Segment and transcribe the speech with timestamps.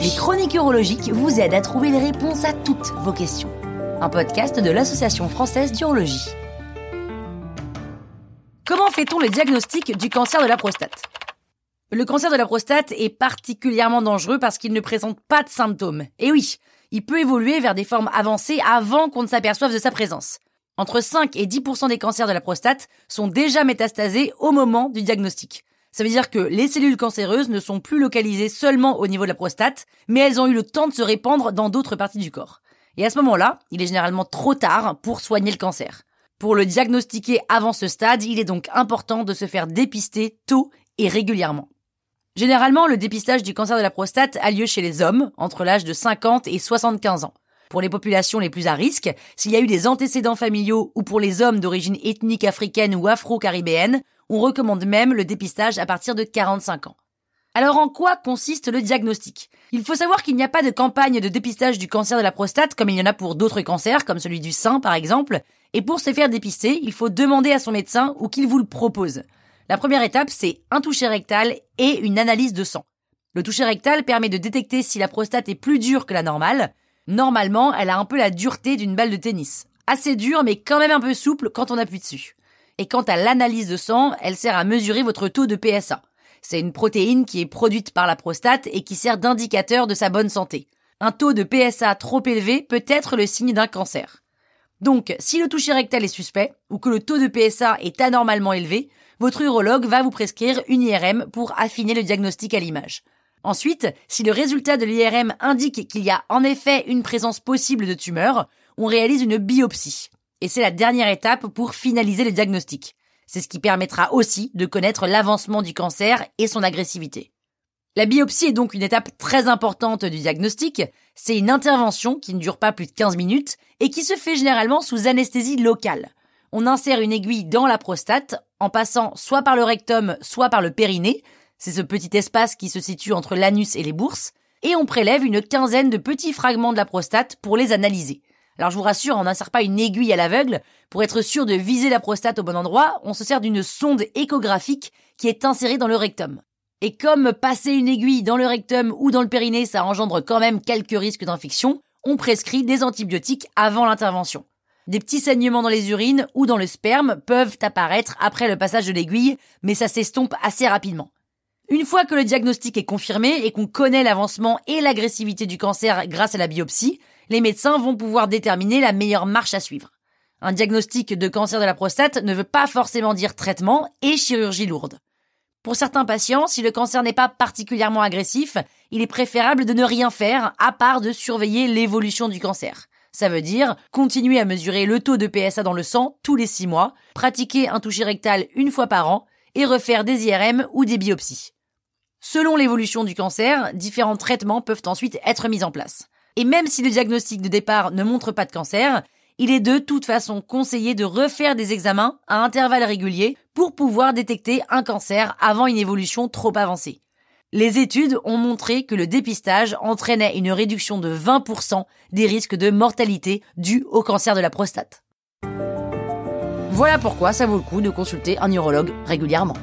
[0.00, 3.50] Les chroniques urologiques vous aident à trouver les réponses à toutes vos questions.
[4.00, 6.30] Un podcast de l'Association française d'urologie.
[8.66, 11.02] Comment fait-on le diagnostic du cancer de la prostate?
[11.92, 16.04] Le cancer de la prostate est particulièrement dangereux parce qu'il ne présente pas de symptômes.
[16.18, 16.56] Et oui,
[16.90, 20.38] il peut évoluer vers des formes avancées avant qu'on ne s'aperçoive de sa présence.
[20.76, 25.02] Entre 5 et 10% des cancers de la prostate sont déjà métastasés au moment du
[25.02, 25.64] diagnostic.
[25.92, 29.28] Ça veut dire que les cellules cancéreuses ne sont plus localisées seulement au niveau de
[29.28, 32.32] la prostate, mais elles ont eu le temps de se répandre dans d'autres parties du
[32.32, 32.60] corps.
[32.96, 36.02] Et à ce moment-là, il est généralement trop tard pour soigner le cancer.
[36.40, 40.72] Pour le diagnostiquer avant ce stade, il est donc important de se faire dépister tôt
[40.98, 41.68] et régulièrement.
[42.34, 45.84] Généralement, le dépistage du cancer de la prostate a lieu chez les hommes, entre l'âge
[45.84, 47.34] de 50 et 75 ans
[47.68, 51.02] pour les populations les plus à risque, s'il y a eu des antécédents familiaux ou
[51.02, 56.14] pour les hommes d'origine ethnique africaine ou afro-caribéenne, on recommande même le dépistage à partir
[56.14, 56.96] de 45 ans.
[57.56, 59.48] Alors en quoi consiste le diagnostic?
[59.70, 62.32] Il faut savoir qu'il n'y a pas de campagne de dépistage du cancer de la
[62.32, 65.40] prostate comme il y en a pour d'autres cancers, comme celui du sein par exemple,
[65.72, 68.64] et pour se faire dépister, il faut demander à son médecin ou qu'il vous le
[68.64, 69.22] propose.
[69.68, 72.86] La première étape, c'est un toucher rectal et une analyse de sang.
[73.34, 76.74] Le toucher rectal permet de détecter si la prostate est plus dure que la normale,
[77.06, 79.66] Normalement, elle a un peu la dureté d'une balle de tennis.
[79.86, 82.36] Assez dure, mais quand même un peu souple quand on appuie dessus.
[82.78, 86.02] Et quant à l'analyse de sang, elle sert à mesurer votre taux de PSA.
[86.40, 90.08] C'est une protéine qui est produite par la prostate et qui sert d'indicateur de sa
[90.08, 90.68] bonne santé.
[91.00, 94.22] Un taux de PSA trop élevé peut être le signe d'un cancer.
[94.80, 98.52] Donc, si le toucher rectal est suspect, ou que le taux de PSA est anormalement
[98.52, 98.88] élevé,
[99.20, 103.02] votre urologue va vous prescrire une IRM pour affiner le diagnostic à l'image.
[103.44, 107.86] Ensuite, si le résultat de l'IRM indique qu'il y a en effet une présence possible
[107.86, 110.08] de tumeur, on réalise une biopsie.
[110.40, 112.96] Et c'est la dernière étape pour finaliser le diagnostic.
[113.26, 117.32] C'est ce qui permettra aussi de connaître l'avancement du cancer et son agressivité.
[117.96, 120.82] La biopsie est donc une étape très importante du diagnostic.
[121.14, 124.36] C'est une intervention qui ne dure pas plus de 15 minutes et qui se fait
[124.36, 126.08] généralement sous anesthésie locale.
[126.50, 130.62] On insère une aiguille dans la prostate en passant soit par le rectum, soit par
[130.62, 131.22] le périnée,
[131.58, 134.32] c'est ce petit espace qui se situe entre l'anus et les bourses,
[134.62, 138.22] et on prélève une quinzaine de petits fragments de la prostate pour les analyser.
[138.58, 140.60] Alors je vous rassure, on n'insère pas une aiguille à l'aveugle.
[140.88, 144.04] Pour être sûr de viser la prostate au bon endroit, on se sert d'une sonde
[144.14, 146.40] échographique qui est insérée dans le rectum.
[146.80, 150.38] Et comme passer une aiguille dans le rectum ou dans le périnée, ça engendre quand
[150.38, 154.44] même quelques risques d'infection, on prescrit des antibiotiques avant l'intervention.
[154.86, 158.86] Des petits saignements dans les urines ou dans le sperme peuvent apparaître après le passage
[158.86, 161.10] de l'aiguille, mais ça s'estompe assez rapidement.
[161.70, 166.06] Une fois que le diagnostic est confirmé et qu'on connaît l'avancement et l'agressivité du cancer
[166.08, 169.90] grâce à la biopsie, les médecins vont pouvoir déterminer la meilleure marche à suivre.
[170.42, 174.66] Un diagnostic de cancer de la prostate ne veut pas forcément dire traitement et chirurgie
[174.66, 174.98] lourde.
[175.62, 178.58] Pour certains patients, si le cancer n'est pas particulièrement agressif,
[178.90, 182.88] il est préférable de ne rien faire à part de surveiller l'évolution du cancer.
[183.10, 186.46] Ça veut dire continuer à mesurer le taux de PSA dans le sang tous les
[186.46, 190.84] six mois, pratiquer un toucher rectal une fois par an et refaire des IRM ou
[190.84, 191.53] des biopsies.
[192.26, 196.08] Selon l'évolution du cancer, différents traitements peuvent ensuite être mis en place.
[196.36, 199.02] Et même si le diagnostic de départ ne montre pas de cancer,
[199.36, 204.14] il est de toute façon conseillé de refaire des examens à intervalles réguliers pour pouvoir
[204.14, 207.02] détecter un cancer avant une évolution trop avancée.
[207.52, 212.70] Les études ont montré que le dépistage entraînait une réduction de 20% des risques de
[212.70, 215.04] mortalité dus au cancer de la prostate.
[216.70, 219.58] Voilà pourquoi ça vaut le coup de consulter un urologue régulièrement.